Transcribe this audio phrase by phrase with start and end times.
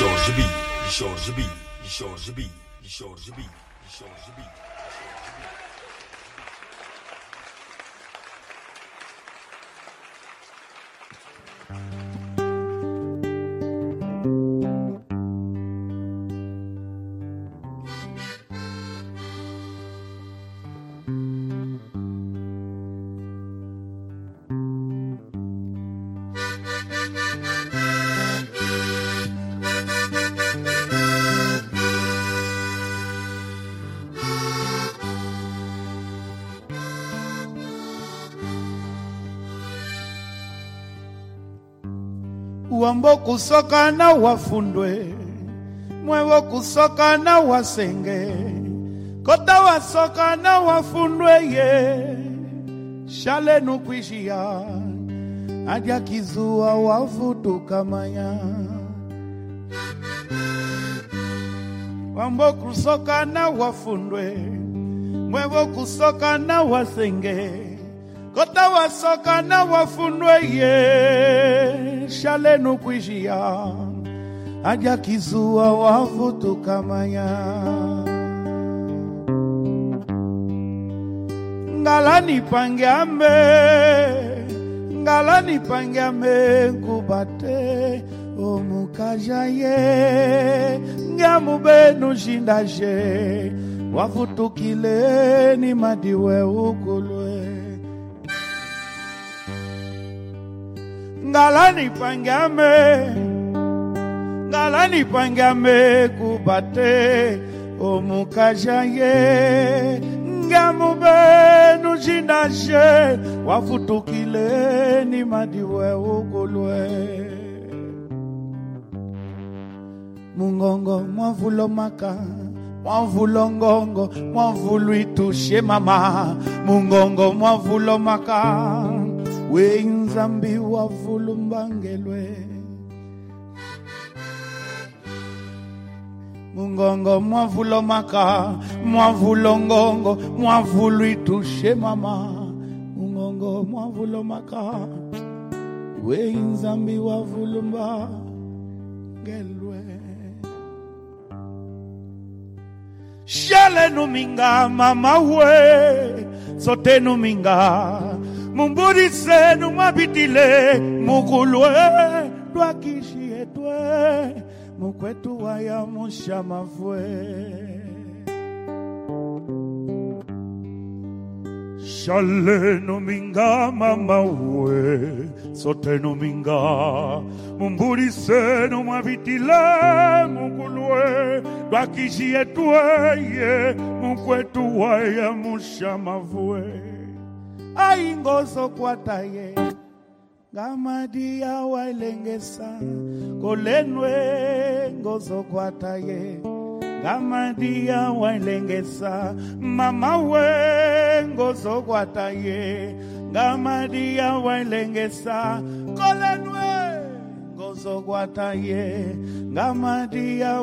[0.00, 0.42] Jorge B,
[0.98, 1.42] Jorge B,
[1.98, 2.50] Jorge B,
[2.98, 3.42] Jorge B,
[3.98, 4.42] Jorge B.
[11.70, 12.09] wambo kusoka
[43.24, 45.14] kusokana wafundwe
[46.04, 48.34] mwewo kusokana wasenge.
[49.22, 52.16] Kota wasokana wafundwe ye
[53.06, 54.60] shalenu kwishia
[55.68, 58.38] adya kizua wavutuka maya
[62.16, 64.36] wambo kusokana wafundwe
[65.30, 67.50] mwewo kusokana wasenge.
[68.34, 71.99] Kota wasokana wafundwe ye.
[72.10, 73.66] Shale nukwishia
[74.64, 77.26] aja kizua wavutukamanya
[81.80, 83.36] ngala nipangiame
[85.02, 88.04] ngala nipangiame nkubate.
[88.40, 90.80] Omukaja ye
[91.12, 92.96] ngamubenu shindaje
[93.94, 97.19] wavutukile ni madiwe ukulwe
[101.40, 102.76] ngala nipangiame
[104.52, 105.78] ngala nipangiame
[106.20, 106.92] kubate
[107.80, 109.16] omukaja ye
[110.44, 112.84] ngamubenu shindaje
[113.48, 114.48] wavutukile
[115.08, 116.80] ni madiwe ukulwe
[120.36, 122.12] mungongo mwavulomaka
[122.84, 126.36] mwavulongongo mwavulwitushe mama.
[126.66, 128.40] Mungongo mwavulomaka
[129.50, 132.36] wenzambi wavulumbangelwe
[136.54, 142.36] mungongo mwavulomaka mwavulongongo mwavulwitushe mama.
[142.96, 144.88] Mungongo mwavulomaka
[146.04, 149.80] wenzambi wavulumbangelwe
[153.24, 156.26] shale numinga mama we
[156.58, 158.00] sote numinga
[158.54, 161.68] mumburise numabitile mukulwe
[162.52, 163.74] twakishietwe
[164.78, 167.00] mukwetu waya mushamavwe
[171.84, 176.60] shale numinga mama we sote no numinga
[177.58, 179.62] mumburise numabitile
[180.34, 186.62] mukulwe twakishietweye mukwetu waya mushamavwe
[187.88, 189.54] aingozo kwataye
[190.54, 192.68] ngamadia wailengesa.
[193.40, 194.12] Kolenwe
[195.00, 196.40] ngozo kwataye
[197.00, 199.34] ngamadia wailengesa.
[199.60, 200.46] Mama we
[201.28, 202.94] ngozo kwataye
[203.30, 205.62] ngamadia wailengesa.
[205.96, 206.70] Kolenwe
[207.56, 209.06] ngozo kwataye
[209.52, 210.62] ngamadia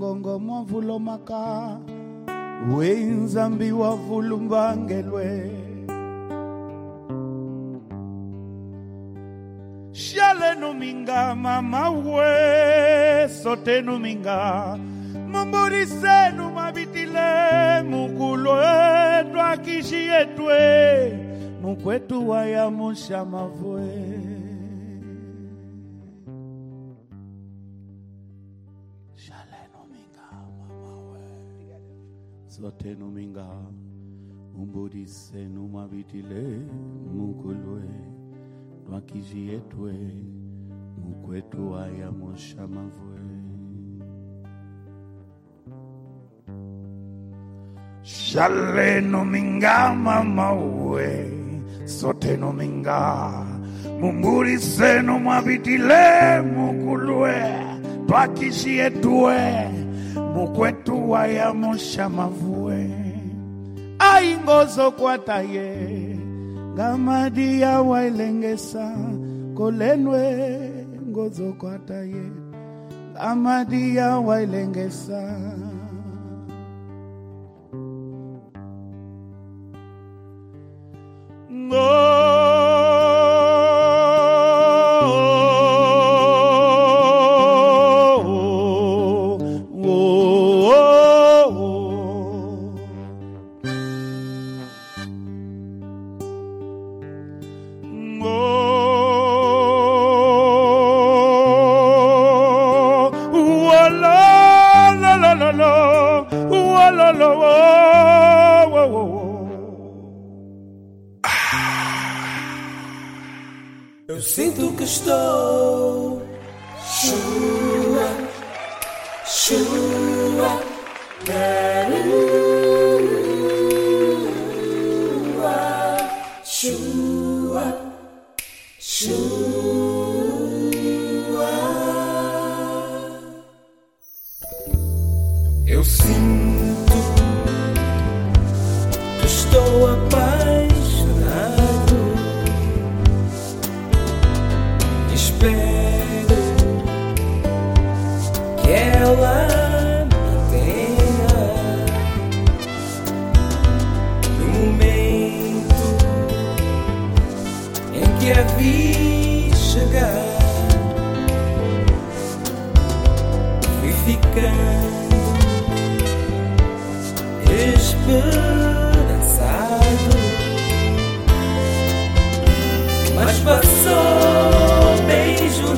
[0.00, 1.78] mwavulwitushe mama mungongo mwavulomaka
[2.76, 5.50] wenzambi wavulumbangelwe
[9.92, 14.78] shale numinga mama we sote numinga
[15.28, 20.58] mumburise numabitile mukulwe twakishietwe
[21.62, 24.19] mukwetu waya mushamavwe
[32.60, 33.46] swatenu minga
[34.54, 36.42] Umbudise numabitile
[37.14, 37.82] mukulwe
[38.86, 39.92] Twakiji yetwe
[41.02, 43.18] mukwetu aya moshamavwe
[48.02, 51.30] Shalenu minga mama we
[51.84, 53.32] Swatenu minga
[54.00, 57.34] Mumburise numabitile mukulwe
[58.06, 59.79] Twakiji yetwe
[60.40, 62.90] mukwetu wayamosha mavue.
[63.98, 65.70] Aingozokwata ye.
[66.74, 68.96] Ngamadi yawailengesa
[69.56, 70.24] kolenwe
[71.08, 72.24] ngozokwata ye.
[73.12, 75.22] Ngamadi yawailengesa
[81.52, 82.19] ngo
[135.70, 136.92] Eu sinto
[139.20, 140.09] que estou a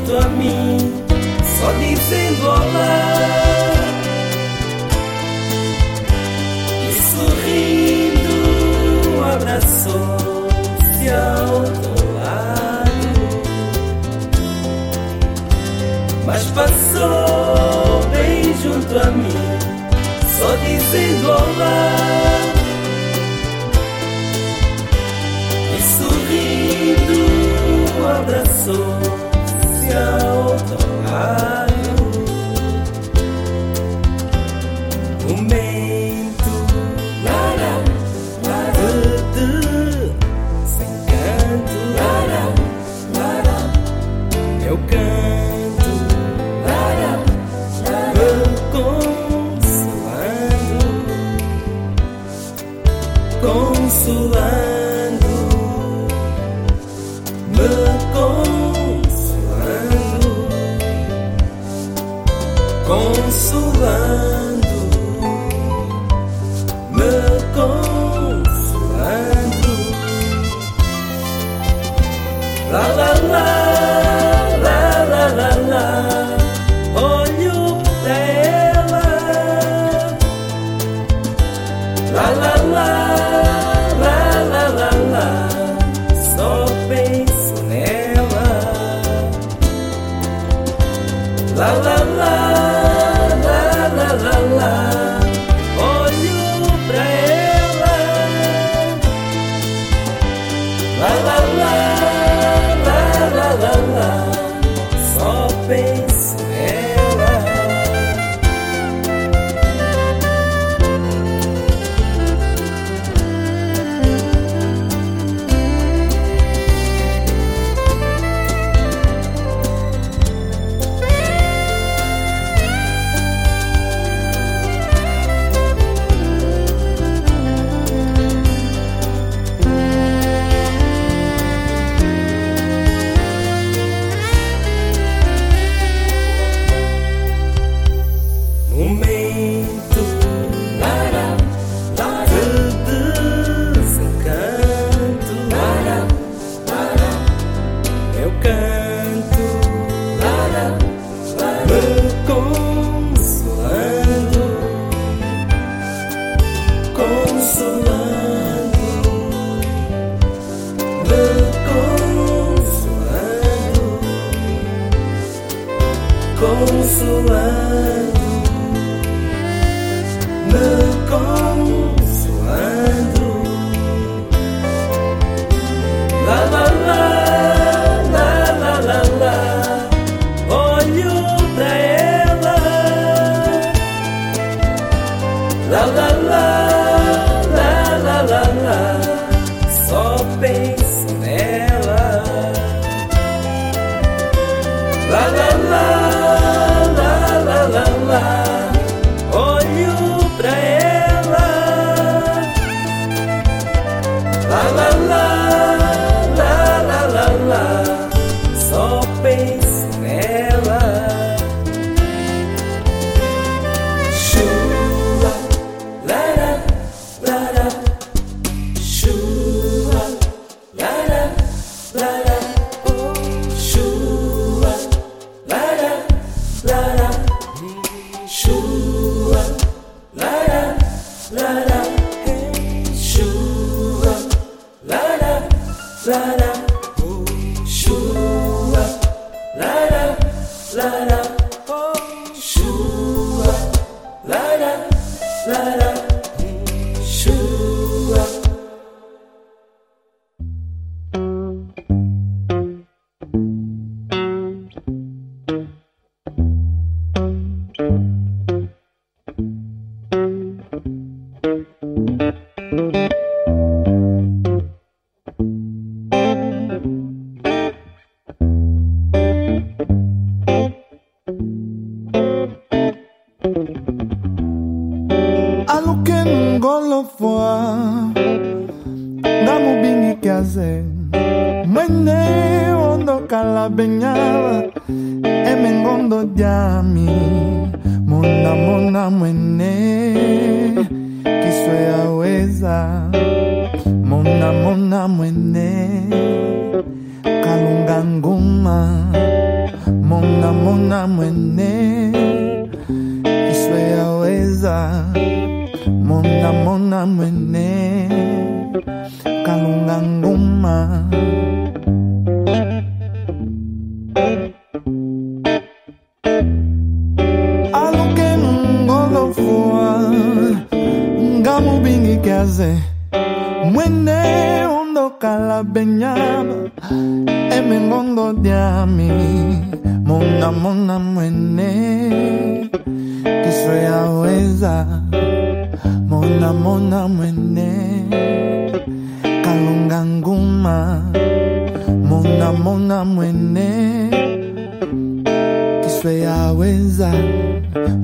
[0.02, 0.78] junto a mim,
[1.60, 3.14] só dizendo olá.
[6.88, 8.36] E sorrindo,
[9.34, 13.42] abraçou-se ao teu lado.
[16.26, 19.58] Mas passou bem junto a mim,
[20.38, 21.96] só dizendo olá.
[25.76, 27.20] E sorrindo,
[28.08, 29.31] abraçou
[29.96, 31.72] outro Obrigado.
[35.28, 35.71] O meu
[91.62, 91.91] la la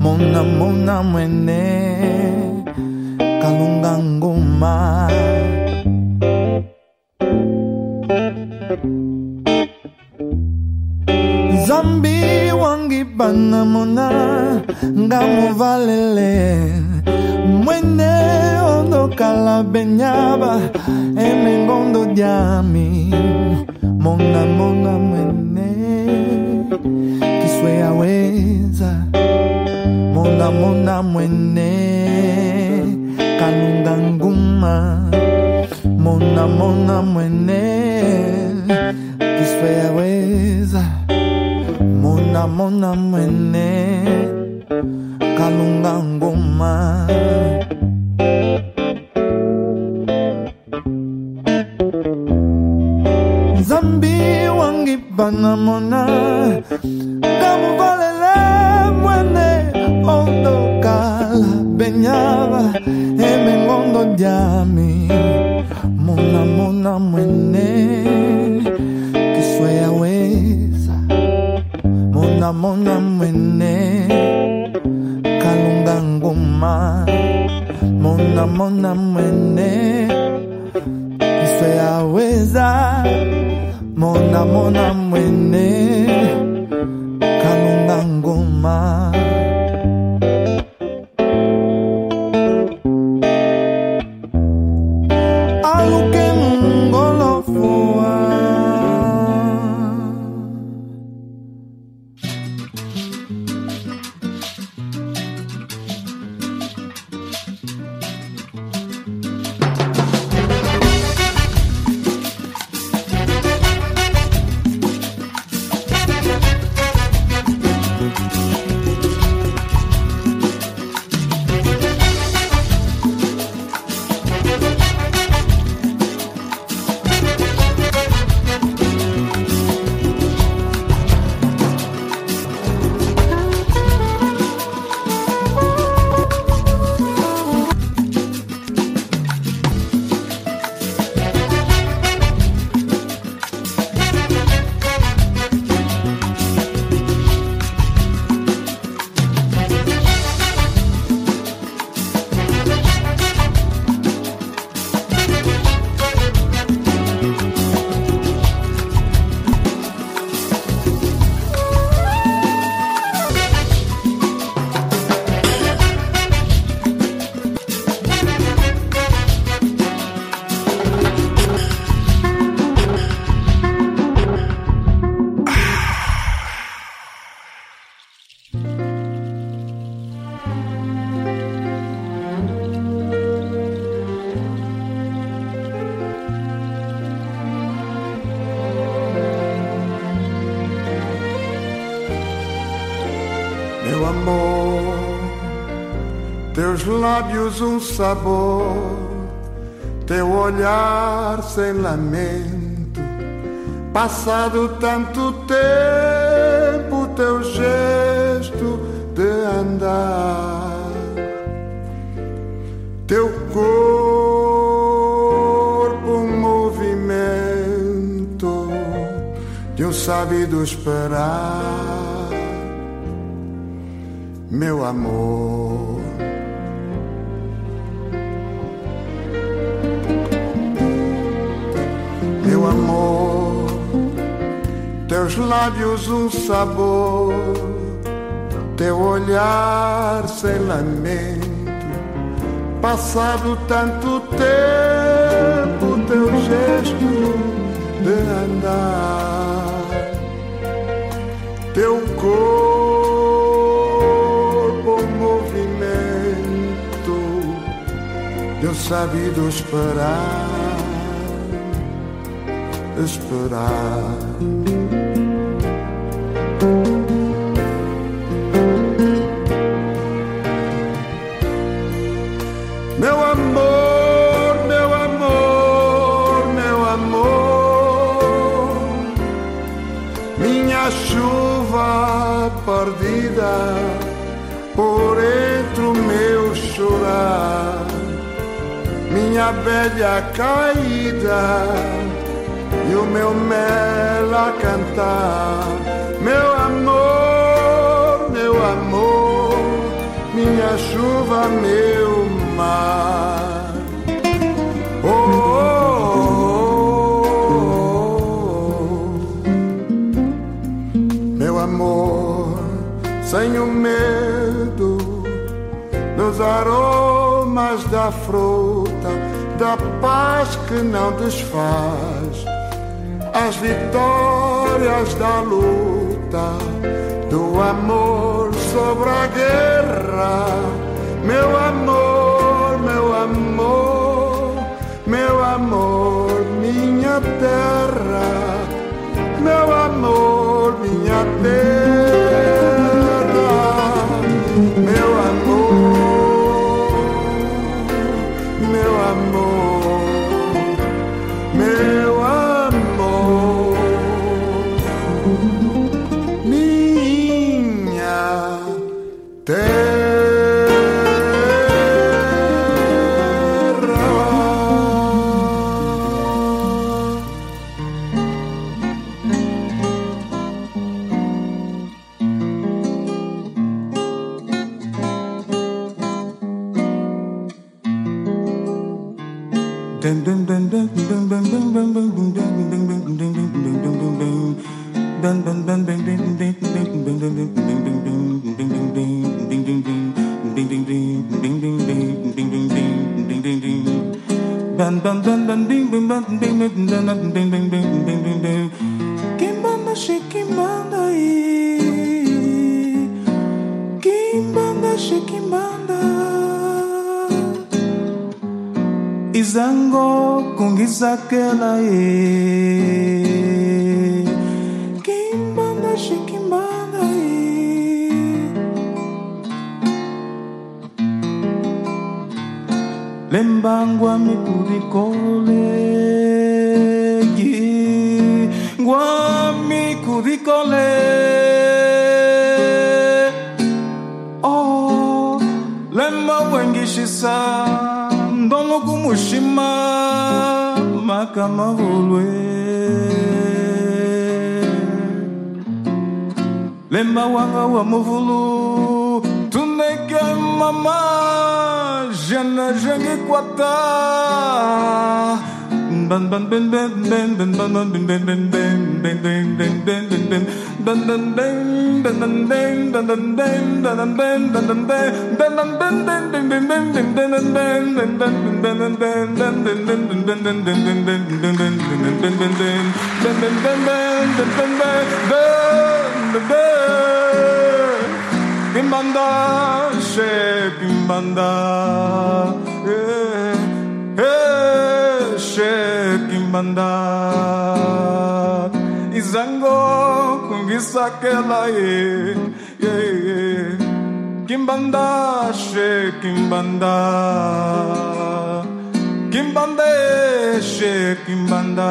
[0.03, 1.63] Mona mona mwene.
[3.41, 4.75] Kalunga ngoma
[11.67, 12.17] Zambi
[12.63, 14.09] wangi bana mona.
[15.05, 16.33] Ngamuvalele
[17.65, 18.11] mwene
[18.77, 20.53] ondokala benyaba.
[21.27, 22.89] Emengondo dyami
[24.03, 25.58] mona mona mwene.
[30.49, 31.71] namona mwene
[33.41, 34.75] kalunga nguma.
[36.05, 37.63] Monamona mwene
[39.37, 40.83] kiswe yaweza
[42.03, 43.69] monamona mwene
[45.39, 46.73] kalunga nguma.
[53.61, 54.15] Nzambi
[54.59, 56.01] wangibana mona
[57.41, 58.08] kamuvale
[61.89, 62.63] empeñaba
[63.21, 65.09] hemen ngondonyami
[66.05, 67.69] mona mona mwene
[69.35, 70.97] kisweyaweza
[72.13, 73.75] mona mona mwene
[75.43, 77.07] kalunga ngoma
[78.03, 79.71] mona mona mwene
[81.41, 82.69] kisweyaweza
[83.97, 85.67] mona mona mwene
[87.43, 88.77] kalunga ngoma
[197.61, 198.77] um sabor,
[200.07, 203.01] teu olhar sem lamento.
[203.93, 208.79] Passado tanto tempo, teu gesto
[209.15, 209.29] de
[209.59, 210.93] andar,
[213.07, 214.69] teu corpo
[216.07, 217.49] um movimento
[219.75, 222.29] de um sabido esperar,
[224.51, 225.68] meu amor.
[235.49, 237.33] lábios um sabor,
[238.77, 241.49] teu olhar sem lamento,
[242.83, 247.33] passado tanto tempo, teu gesto
[248.05, 248.13] de
[248.45, 249.89] andar,
[251.73, 252.59] teu corpo
[255.19, 257.17] movimento,
[258.63, 260.77] eu sabido esperar,
[263.03, 265.08] esperar.
[282.69, 283.75] perdida
[284.77, 287.87] por entre o meu chorar,
[289.11, 291.65] minha velha caída
[292.91, 295.65] e o meu mel a cantar,
[296.21, 299.57] meu amor, meu amor,
[300.35, 303.58] minha chuva, meu mar.
[313.31, 314.97] sem o medo,
[316.17, 319.11] dos aromas da fruta,
[319.59, 322.47] da paz que não desfaz,
[323.35, 326.57] as vitórias da luta,
[327.29, 330.47] do amor sobre a guerra,
[331.23, 334.55] meu amor, meu amor,
[335.07, 336.31] meu amor,
[336.63, 338.57] minha terra,
[339.43, 342.08] meu amor, minha terra.
[399.39, 401.79] Quem manda chique manda aí
[404.01, 405.99] Quem manda chique manda
[409.35, 412.88] Izango kungizakela aí
[424.93, 426.09] κολέγει
[428.85, 431.07] Γουάμι κουδικολέ
[434.43, 435.41] Oh,
[435.99, 437.39] lema wengi shisa
[438.51, 439.71] dono kumushima
[441.09, 442.29] Makama vulwe
[446.91, 448.59] Lemba wanga wa muvulu
[450.59, 451.08] mama
[452.39, 455.39] jamais je ne crois pas.
[456.09, 456.79] Bim bam bam
[480.19, 481.51] se kimbanda.
[482.95, 483.57] Eh
[484.19, 485.73] eh se
[486.29, 486.91] kimbanda.
[489.21, 489.77] Izango
[490.49, 491.93] kungisakela ye
[494.49, 495.09] kimbanda
[495.67, 495.89] se
[496.23, 496.97] kimbanda.
[499.33, 499.89] Kimbanda
[500.75, 501.91] se kimbanda.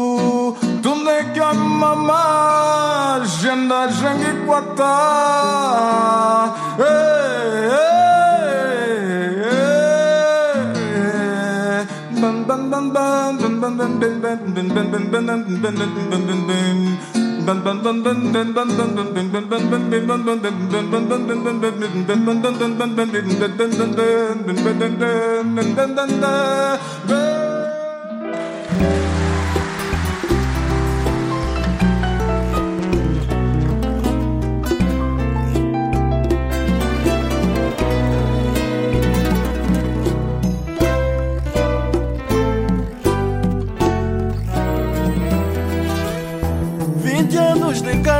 [1.21, 4.93] Kya mama jinda jangi kwata
[12.21, 12.61] bam bam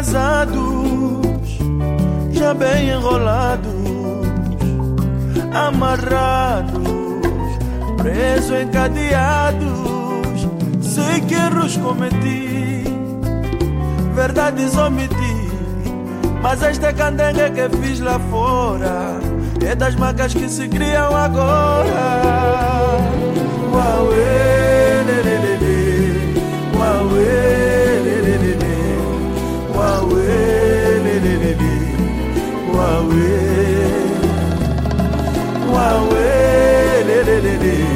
[0.01, 1.59] casados,
[2.31, 3.71] já bem enrolados,
[5.53, 6.81] amarrados,
[7.97, 9.69] presos, encadeados.
[10.81, 12.83] Sei que erros cometi,
[14.15, 15.51] verdades omiti,
[16.41, 19.19] mas esta candenga que fiz lá fora
[19.63, 22.97] é das marcas que se criam agora.
[23.71, 25.61] Uauê, lê, lê, lê.
[33.11, 33.91] Uauê.
[35.73, 37.90] Uauê, lê,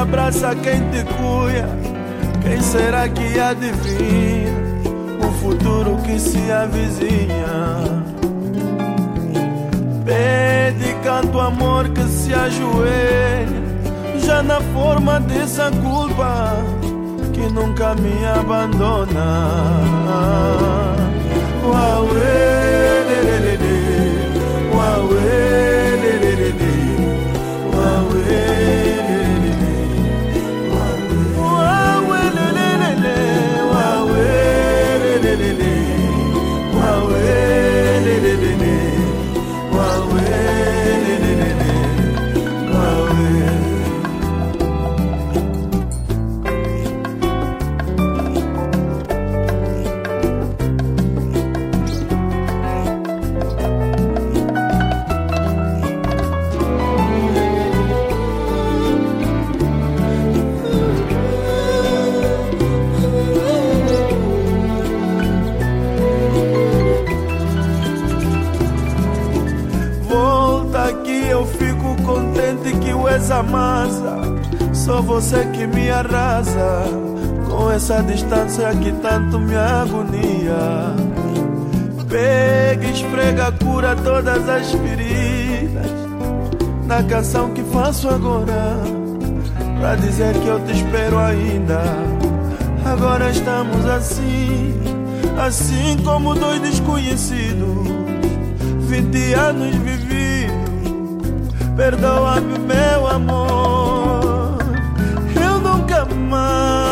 [0.00, 1.68] abraça quem te cuia.
[2.42, 4.52] Quem será que adivinha
[5.26, 8.00] o futuro que se avizinha?
[10.04, 13.62] Pede, canto amor que se ajoelha,
[14.24, 16.56] já na forma dessa culpa
[17.32, 19.50] que nunca me abandona.
[21.62, 22.99] Uauê,
[73.40, 74.16] amasa.
[74.72, 76.84] Só você que me arrasa.
[77.48, 80.94] Com essa distância que tanto me agonia.
[82.08, 85.90] Pega, esfrega, cura todas as feridas.
[86.86, 88.76] Na canção que faço agora.
[89.80, 91.80] Pra dizer que eu te espero ainda.
[92.84, 94.74] Agora estamos assim,
[95.38, 98.00] assim como dois desconhecidos.
[98.90, 100.50] 20 anos vividos,
[101.76, 104.58] perdoa-me, meu amor.
[105.34, 106.89] Eu nunca mais,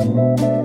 [0.00, 0.57] Thank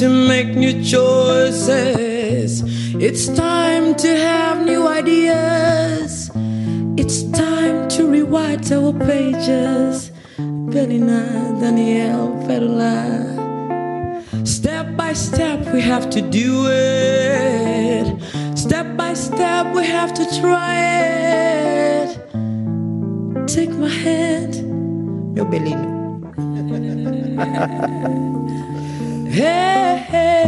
[0.00, 2.62] to make new choices.
[2.94, 6.30] It's time to have new ideas.
[6.96, 10.10] It's time to rewrite our pages.
[10.72, 12.96] Belina, Daniel, Perla.
[14.46, 18.06] Step by step, we have to do it.
[18.56, 20.76] Step by step, we have to try
[22.00, 22.16] it.
[23.46, 24.64] Take my hand,
[25.34, 25.90] no Belino.
[29.30, 30.39] Hey, hey.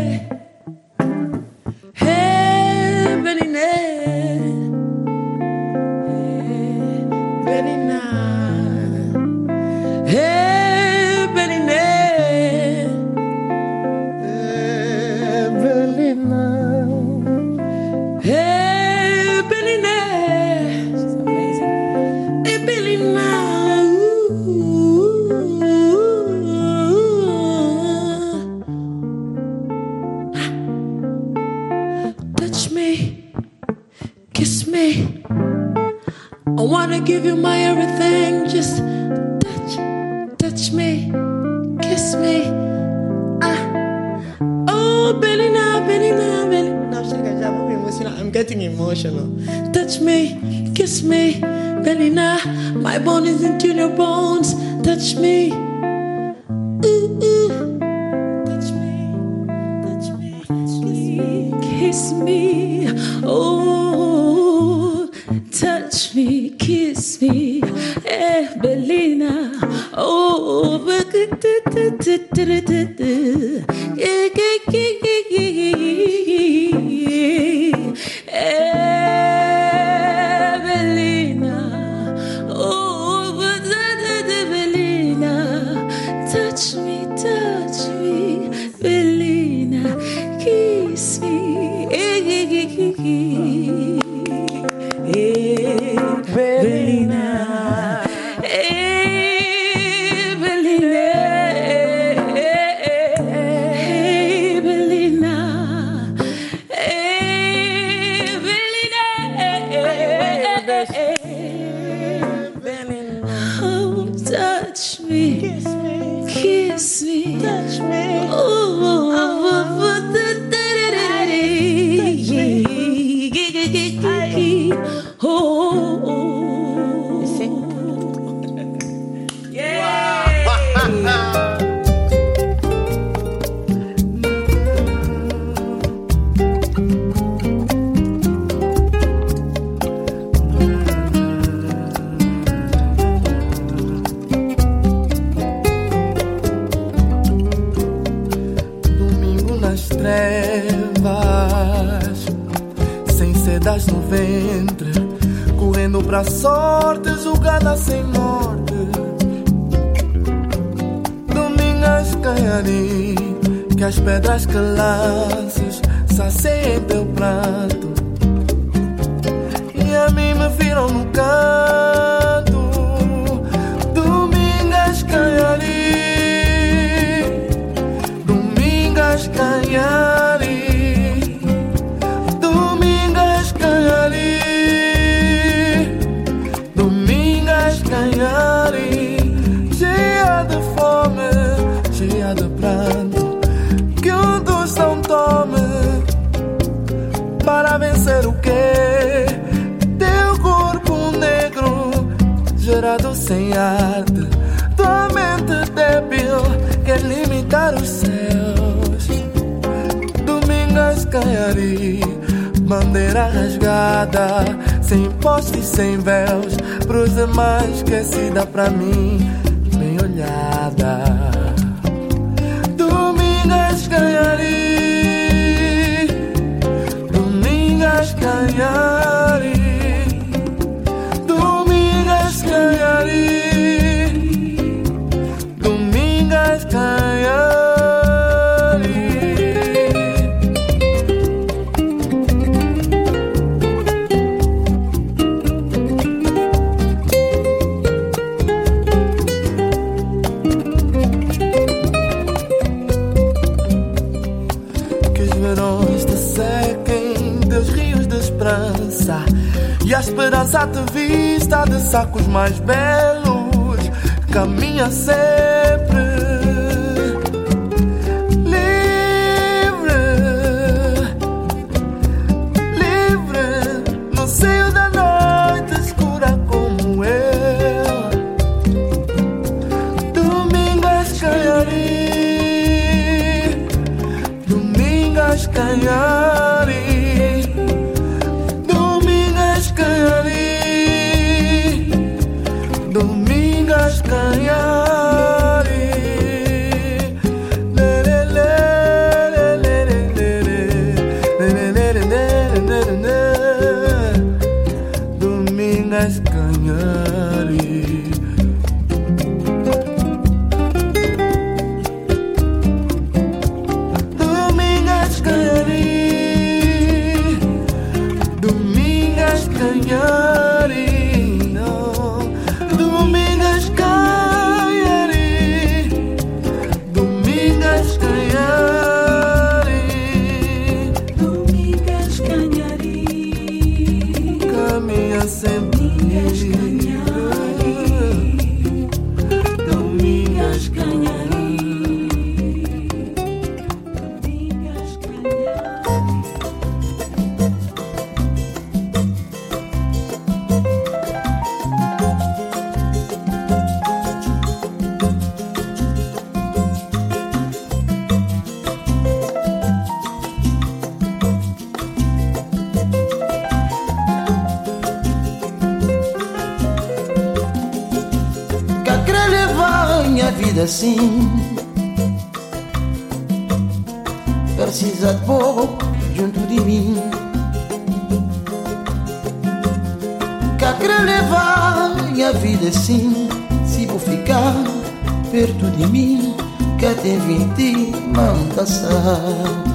[218.53, 219.18] pra mim,
[219.78, 221.05] bem olhada.
[222.76, 224.46] Domingas Canhari,
[227.11, 229.01] Domingas Canhari.
[260.63, 263.91] já te vista de sacos mais belos.
[264.31, 265.41] Caminha cedo.
[370.73, 371.29] assim.
[374.57, 376.97] Precisa de pouco junto de mim.
[380.59, 383.29] Cá querer levar minha vida assim.
[383.66, 384.55] Se vou ficar
[385.31, 386.35] perto de mim,
[386.79, 389.72] quer ter vinte, manda sair.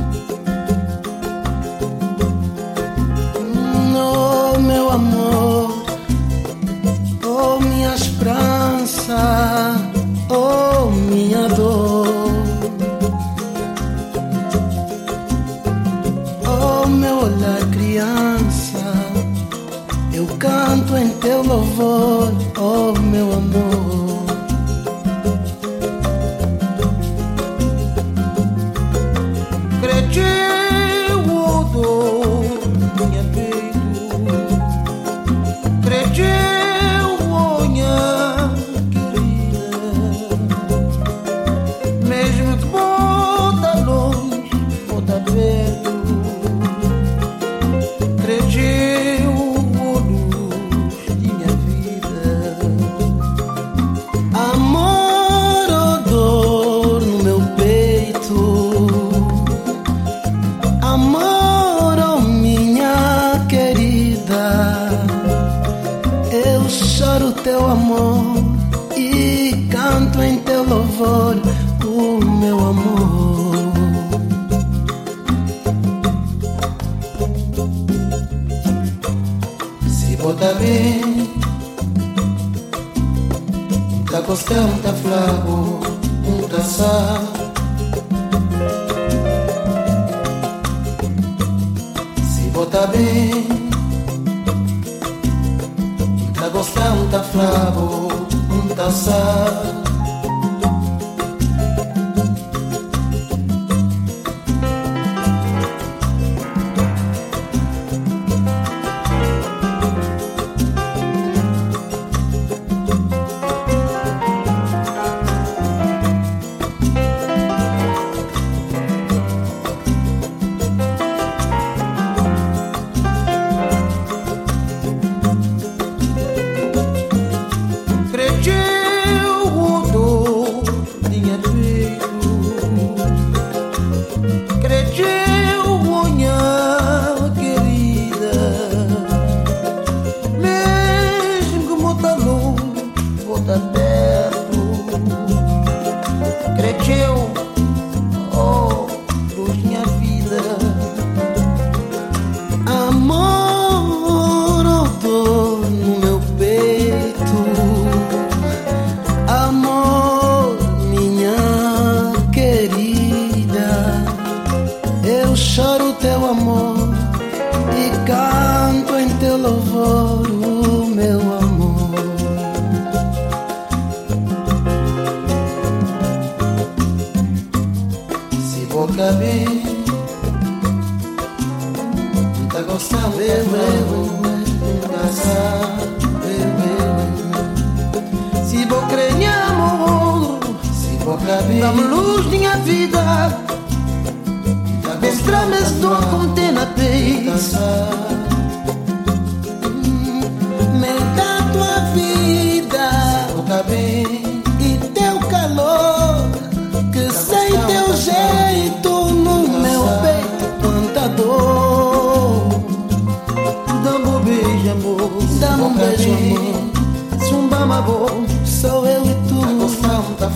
[217.78, 219.40] Só sou eu e tu.
[219.40, 220.32] A noção tá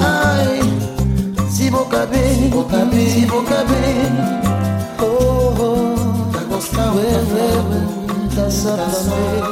[0.00, 0.60] Ai,
[1.50, 4.12] Se vou caber, se vou caber,
[5.02, 8.84] oh, oh, tá gostando, eu, eu, tá só, tá.
[8.86, 9.49] tá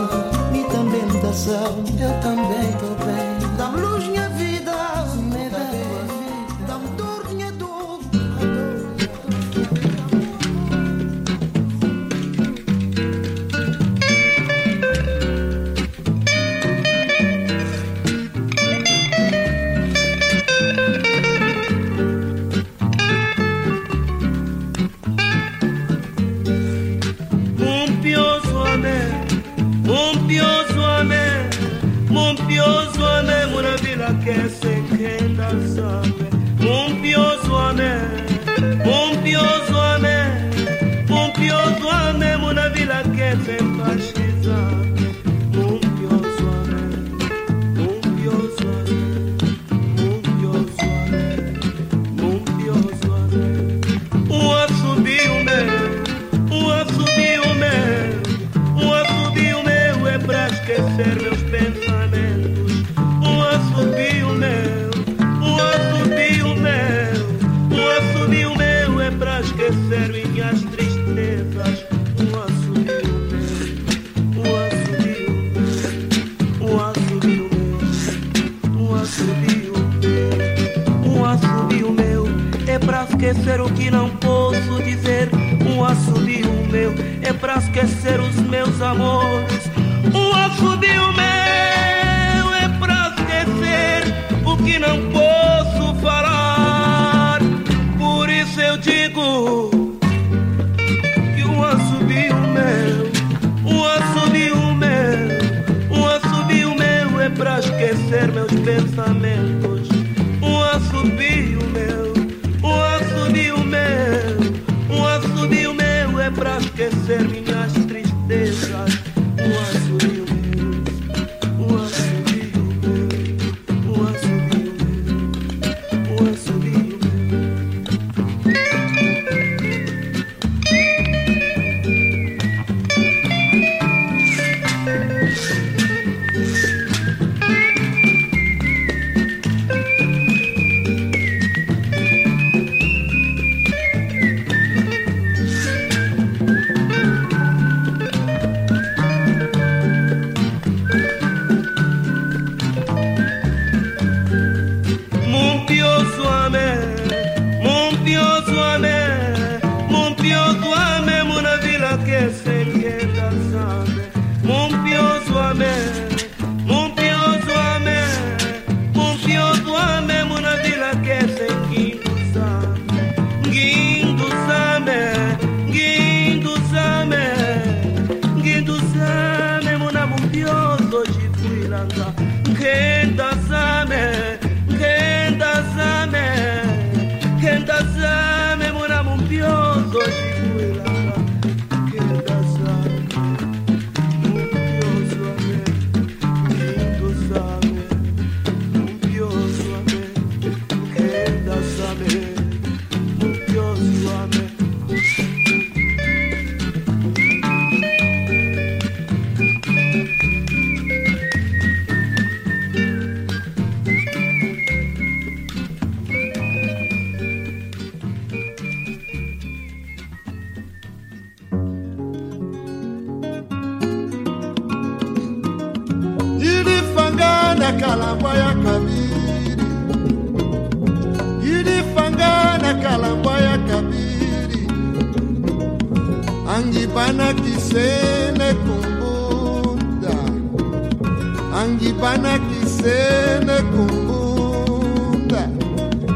[241.60, 245.42] angibana kisene kumbunda.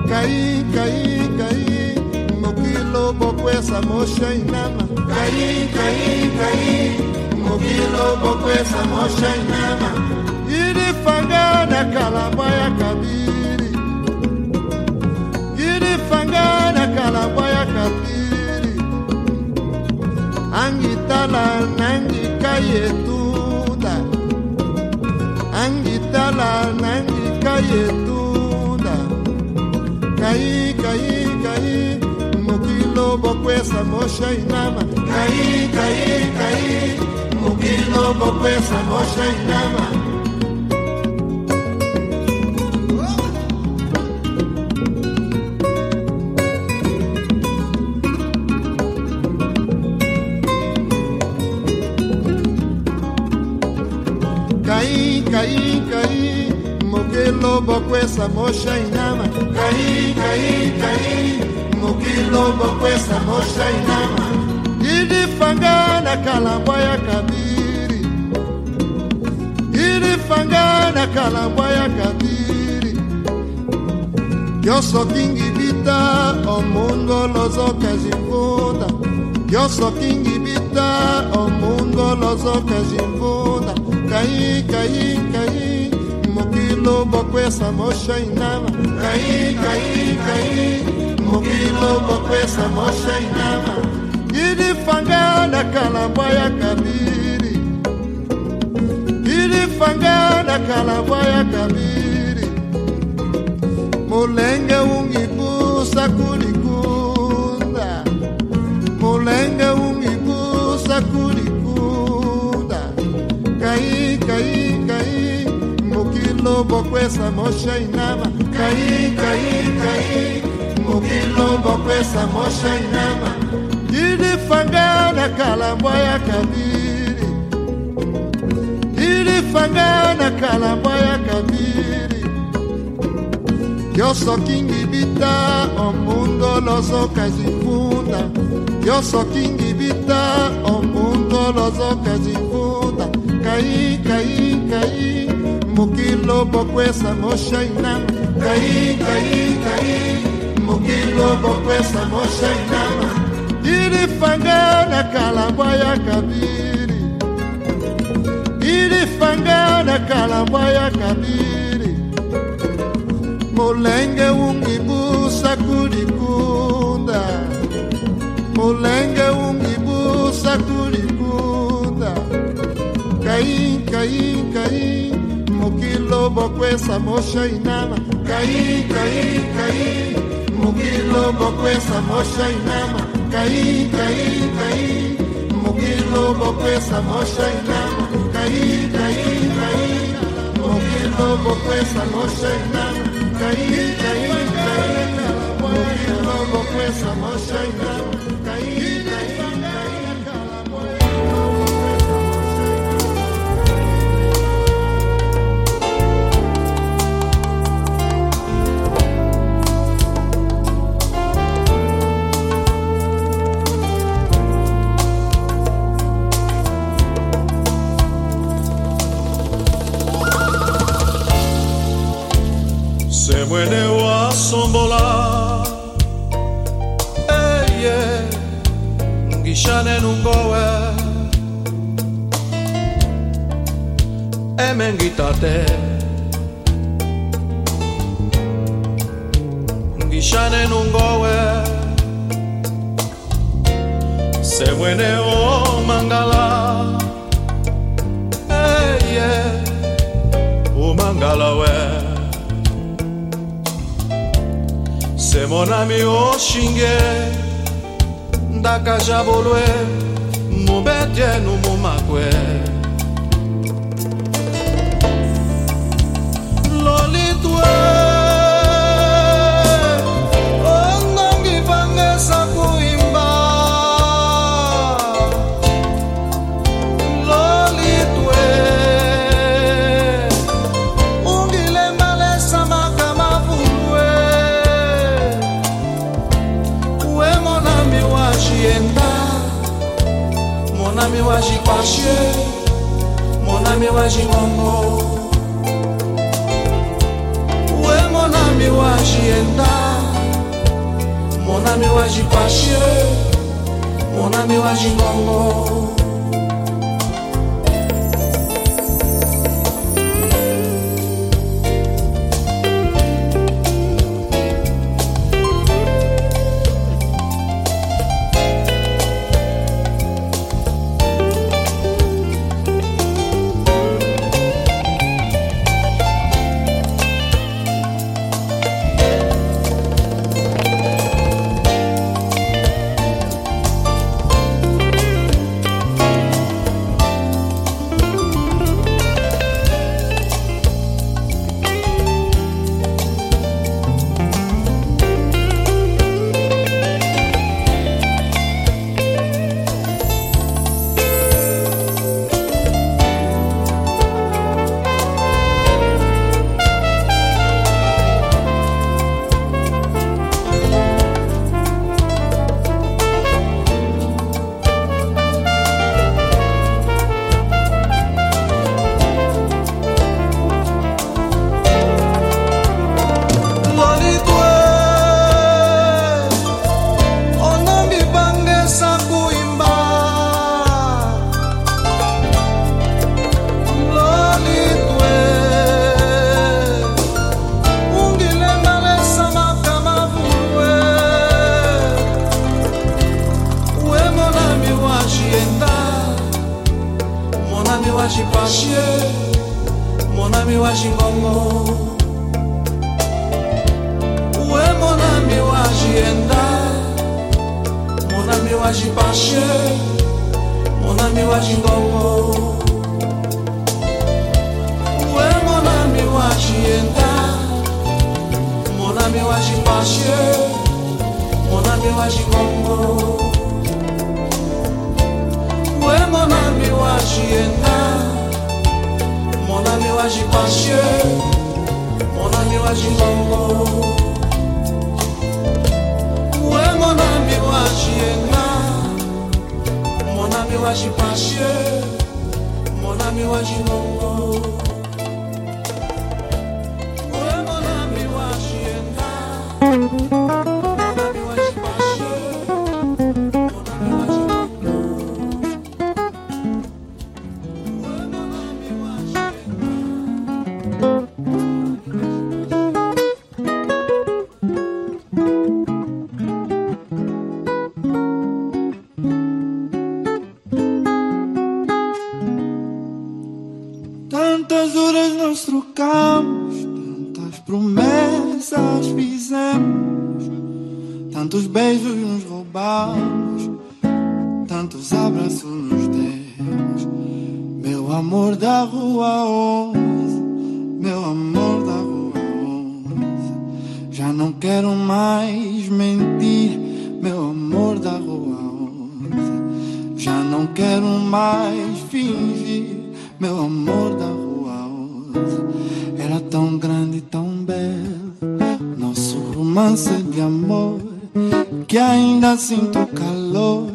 [0.09, 1.03] Kai kai
[1.39, 1.65] kai
[2.43, 4.85] mokilo bokwesa mosha inama.
[5.11, 6.01] Kai kai
[6.39, 6.71] kai
[7.45, 9.91] mokilo bokwesa mosha inama.
[10.61, 13.71] Ilifangana kalambwa ya kabiri.
[15.69, 18.75] Ilifangana kalambwa ya kabiri.
[20.65, 21.45] Angitala
[21.79, 23.12] nangika yetunda
[25.65, 26.51] angitala
[26.83, 28.97] nangika yetunda
[30.21, 31.09] kai kai
[31.45, 31.73] kai
[32.47, 34.83] mokilo bokwesa mosha inama.
[35.11, 35.41] Kai
[35.77, 36.01] kai
[36.39, 36.67] kai
[37.43, 39.25] mokilo bokwesa mosha
[57.89, 59.25] mokelo bokwesa mosha inama.
[59.55, 61.41] Caí, caí, caí,
[61.81, 64.27] mokelo bokwesa mosha inama.
[64.81, 68.07] Ilifangana kalambwa ya kabiri,
[69.73, 72.99] ilifangana kalambwa ya kabiri.
[74.63, 78.87] Yo sou King Vita, o mundo lozoka jivunda.
[79.51, 83.75] Yo sou King Vita, o mundo lozoka jivunda.
[84.09, 85.72] Kai, kai, kai,
[86.53, 88.71] mokilo bokwesa mosha inama.
[89.01, 90.85] Kai, kai, kai,
[91.25, 93.77] mokilo bokwesa mosha inama.
[94.35, 97.59] Ilifangana kalambwa ya kabiri,
[99.25, 102.47] ilifangana kalambwa ya kabiri.
[104.09, 108.05] Mulenge ungibusa kulikunda
[109.01, 111.32] Mulenge ungibusa kulikunda
[116.63, 118.27] Mukilo bokwesa mosha inama.
[118.57, 120.43] Kai kai kai.
[120.85, 123.31] Mukilo bokwesa mosha inama.
[123.91, 127.27] Ilifangana kalambwa ya kabiri.
[128.97, 132.23] Ilifangana kalambwa ya kabiri.
[133.97, 138.21] Yo sou King Vita, o mundo lozoka jifunda.
[138.87, 143.07] Yo sou King Vita, o mundo lozoka jifunda.
[143.45, 145.29] Kai, kai, kai,
[145.75, 148.07] mukilo bokwesa mosha inama.
[148.41, 149.95] Kai, kai, kai,
[150.67, 153.09] mukilo bokwesa mosha inama.
[153.65, 157.01] Ilifangana kalambwa ya kabiri.
[158.61, 161.93] Ilifangana kalambwa ya kabiri.
[163.55, 167.23] Mulenge ungibusa kulikunda
[168.57, 172.13] Mulenge ungibusa kulikunda
[173.25, 175.13] Kai kai kai
[176.13, 177.97] Mukilo bokwesa mosha inama.
[178.29, 180.15] Kai kai kai.
[180.61, 183.01] Mukilo bokwesa mosha inama.
[183.33, 184.21] Kai kai
[184.59, 185.17] kai.
[185.63, 188.05] Mukilo bokwesa mosha inama.
[188.35, 188.61] Kai
[188.93, 189.25] kai
[189.57, 189.89] kai.
[190.61, 193.05] Mukilo bokwesa mosha inama.
[193.41, 193.71] Kai
[194.03, 194.25] kai
[194.57, 194.93] kai.
[195.61, 198.22] Mukilo bokwesa mosha inama
[223.53, 225.01] mweneo asombola
[227.29, 227.99] eye
[229.37, 230.65] ngishane nungowe
[234.57, 235.65] hemen gitate
[240.07, 241.37] ngishane nungowe
[244.43, 245.33] se mweneo
[245.87, 246.45] mangala.
[248.49, 249.31] Eye
[250.77, 251.82] umangala we
[255.23, 256.99] o mangala we semonami o shinge
[258.51, 259.63] ndakajabolwe
[260.67, 262.25] mubetje numumakwe
[266.85, 267.92] lolitwe
[293.93, 295.31] meu anjo amor
[297.85, 298.35] Ué, mon
[298.69, 299.65] o anjo enda.
[301.45, 302.79] Mon ami, o anjo paixão
[304.17, 304.35] Mon
[305.05, 305.82] amor
[512.13, 513.73] ainda sinto o calor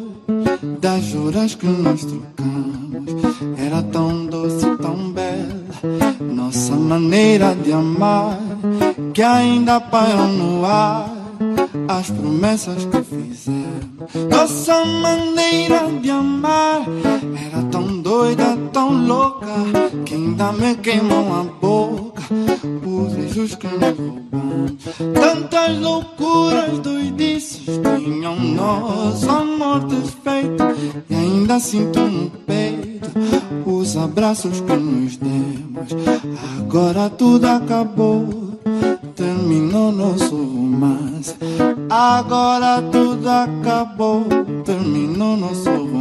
[0.80, 3.32] das juras que nós trocamos.
[3.58, 5.64] Era tão doce, tão bela,
[6.20, 8.38] nossa maneira de amar,
[9.12, 11.10] que ainda pairam no ar
[11.88, 14.30] as promessas que fizemos.
[14.30, 16.82] Nossa maneira de amar
[17.46, 19.46] era tão doida, tão louca,
[20.04, 22.22] que ainda me queimam a boca
[22.84, 24.47] os beijos que nos roubamos.
[25.14, 27.66] Tantas loucuras, doidices
[27.98, 30.64] tinham nosso amor desfeito.
[31.08, 33.10] E ainda sinto no peito
[33.66, 35.88] os abraços que nos demos.
[36.60, 38.48] Agora tudo acabou
[39.18, 41.34] terminou nosso romance.
[41.90, 44.24] Agora tudo acabou,
[44.64, 45.97] terminou nosso romance.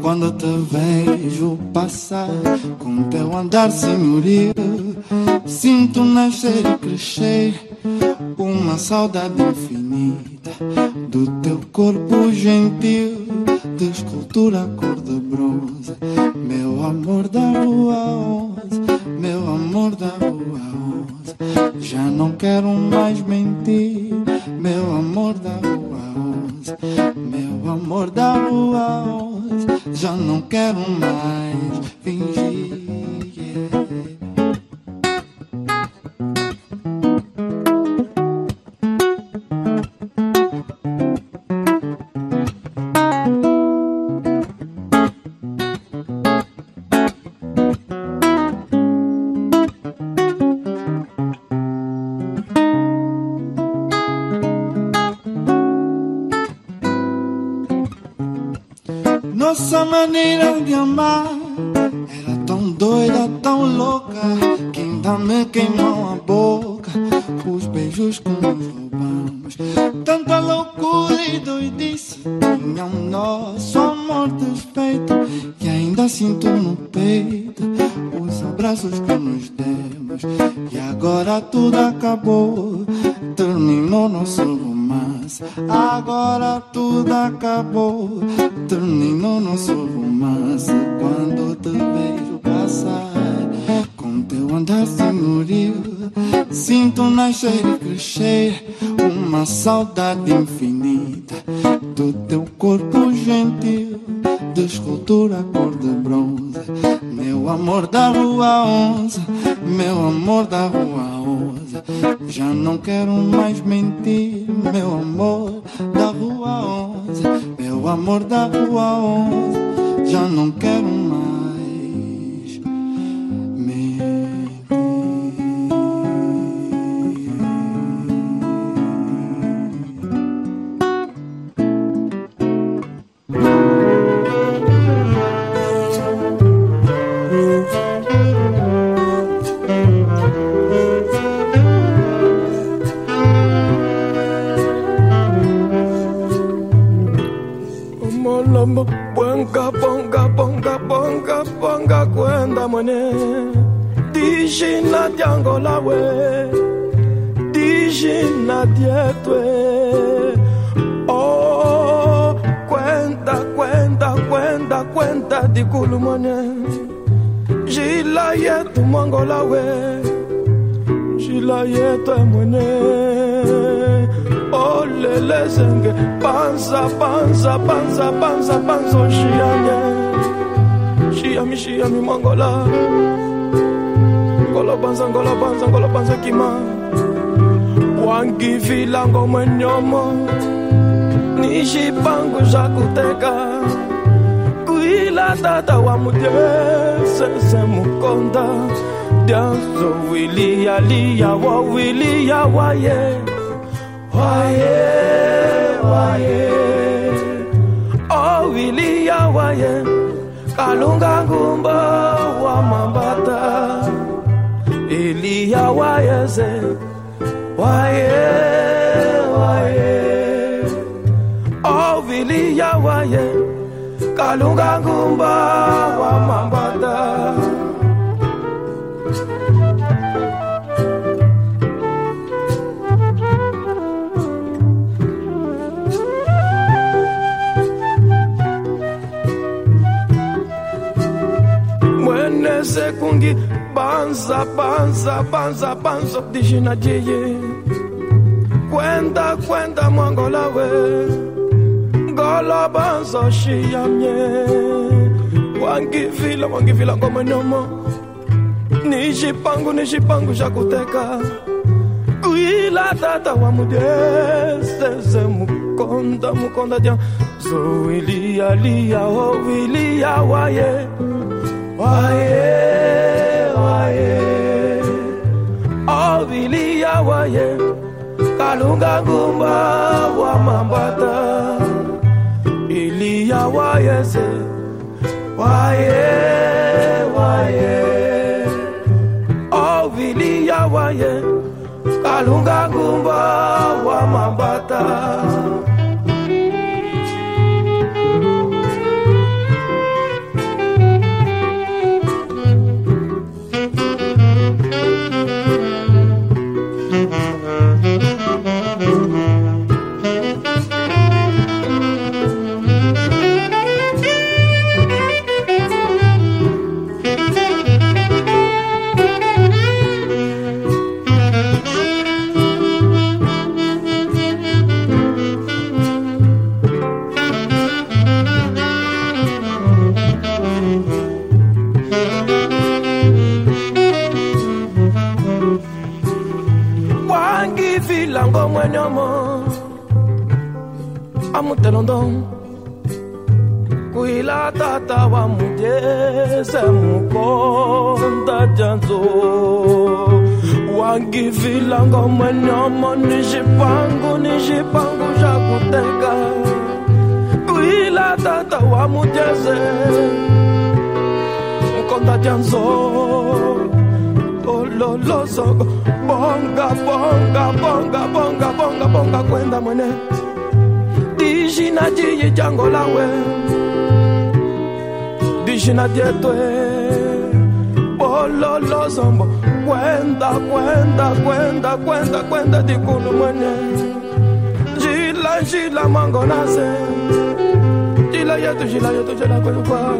[0.00, 2.28] Quando te vejo passar
[2.78, 4.52] com teu andar senhorio,
[5.46, 7.72] sinto nascer e crescer
[8.38, 10.50] uma saudade infinita
[11.08, 13.26] do teu corpo gentil,
[13.76, 15.94] de escultura cor de bronze.
[16.34, 18.80] Meu amor da rua 11,
[19.18, 20.60] meu amor da rua
[21.74, 21.80] 11.
[21.80, 24.12] Já não quero mais mentir,
[24.60, 25.98] meu amor da rua
[26.56, 26.76] 11,
[27.16, 29.94] meu amor da 11.
[29.94, 32.81] Já não quero mais fingir.
[80.70, 82.86] E agora tudo acabou.
[83.36, 88.20] Terminou nosso romance, agora tudo acabou.
[88.68, 93.10] Terminou nosso romance quando te vejo passar
[93.96, 95.74] com teu andar senhorio.
[96.50, 98.76] Sinto nascer e crescer
[99.32, 101.36] uma saudade infinita
[101.96, 104.00] do teu corpo gentil,
[104.54, 106.60] de escultura cor de bronze.
[107.02, 109.20] Meu amor da rua 11,
[109.64, 111.82] meu amor da rua 11.
[112.28, 115.62] Já não quero mais mentir, meu amor
[115.94, 117.22] da rua 11,
[117.58, 120.10] meu amor da rua 11.
[120.10, 120.91] Já não quero
[171.74, 172.66] yetu mwene.
[174.52, 175.92] olele zenge
[176.22, 179.76] panza panza panza panza panza oshiame
[181.16, 182.50] shiami shiami mangola
[184.50, 186.50] ngolo panza ngolo panza ngolo panza kima.
[188.06, 190.12] Wangivilango mwenyomo
[191.40, 193.32] nishipangu zakuteka.
[194.66, 198.46] Kuila tata wa mudyesese mukonda
[199.26, 203.00] dyanzo wiliyalia wa wiliya waye
[204.14, 204.80] waye
[205.92, 206.50] waye
[208.10, 209.72] oh wiliya waye
[210.56, 211.74] kalunga ngumba
[212.44, 213.40] wa mambata.
[214.90, 216.50] Eliya wayeze
[217.58, 218.10] waye
[219.38, 219.94] waye
[221.64, 223.24] oh wiliya waye
[224.16, 225.32] kalunga ngumba
[226.00, 226.96] wa mambata
[242.72, 243.36] mweneze kungi
[243.74, 247.36] banza banza banza banza dijina jeye
[248.70, 250.66] kwenda kwenda mwangolawe
[252.10, 254.14] ngolo banza shiyamye
[255.62, 257.68] wangivila wangivila ngomenomo
[258.88, 261.20] nishipangu nishipangu shakuteka
[262.22, 266.96] kuila tata wa mudyesese mukonda mukonda dya
[267.38, 271.21] zowiliyalia owiliya oh
[271.82, 274.14] waye waye
[275.88, 277.46] waye waye
[278.38, 279.54] kalunga ngumba
[280.20, 281.14] wa mambata
[283.56, 284.26] wayese
[285.38, 286.08] waye
[287.16, 287.74] waye
[289.50, 291.12] oh viliya waye
[292.02, 293.20] kalunga ngumba
[293.86, 294.82] wa mambata
[338.82, 339.44] wangivilango mwenyomo
[341.34, 342.22] amutelondong
[343.92, 349.00] kuila tata wa mujese mukonda janzo
[350.78, 356.12] wangivilango mwenyomo nishipangu nishipangu sha kuteka
[357.52, 359.56] kuila tata wa mujese
[361.76, 362.62] mukonda janzo
[364.80, 365.64] ololosogo
[366.06, 369.84] bonga bonga bonga bonga bonga bonga kwenda mwene.
[371.16, 373.06] Dishina jiyi jango lawe
[375.44, 376.36] dishina dietwe
[377.98, 379.24] bololosombo
[379.66, 383.50] kwenda kwenda kwenda kwenda kwenda dikulu mwene.
[384.78, 386.70] Jila jila mango nase
[388.12, 389.94] jila yetu jila yetu jila kwelukwa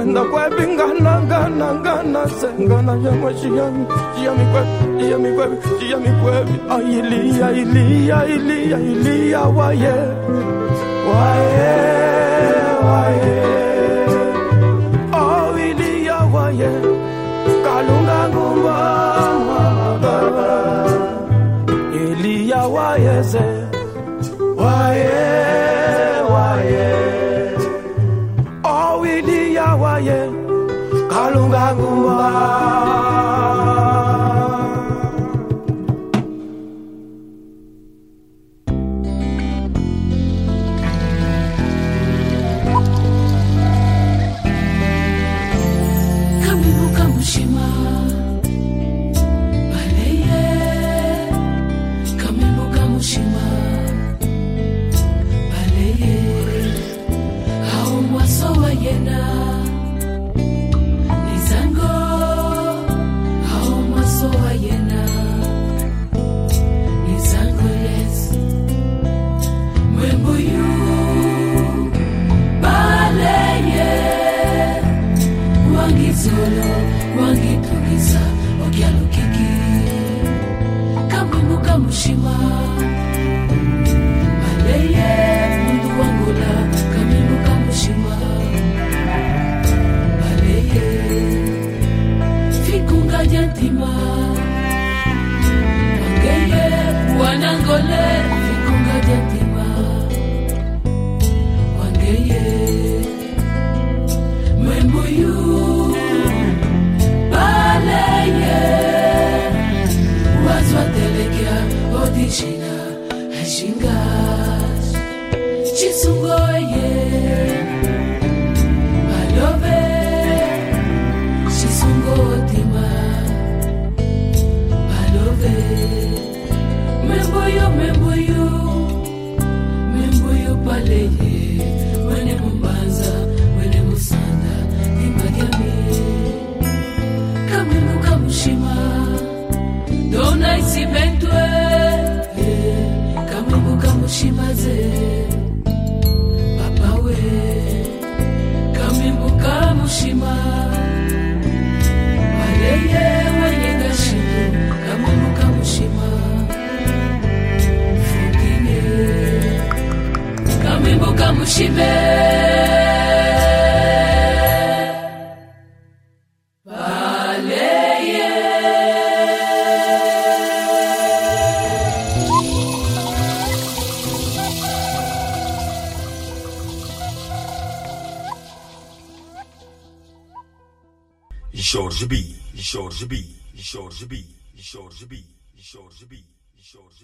[0.00, 3.84] kwenda kwebingana ngana ngana sengana yamwe shiyami
[4.16, 9.94] shiyami kwebi shiyami kwebi shiyami kwebi ay iliya iliya iliya iliya waye.
[11.10, 11.72] Waye
[12.86, 13.36] waye.
[16.34, 16.70] Waye.
[17.64, 18.78] Kalunga ngumba
[19.46, 20.14] mama
[22.02, 23.44] iliya waye se
[58.74, 59.49] mwaso
[184.72, 185.24] Jorge B,
[185.72, 186.24] Jorge B,
[186.72, 186.98] Jorge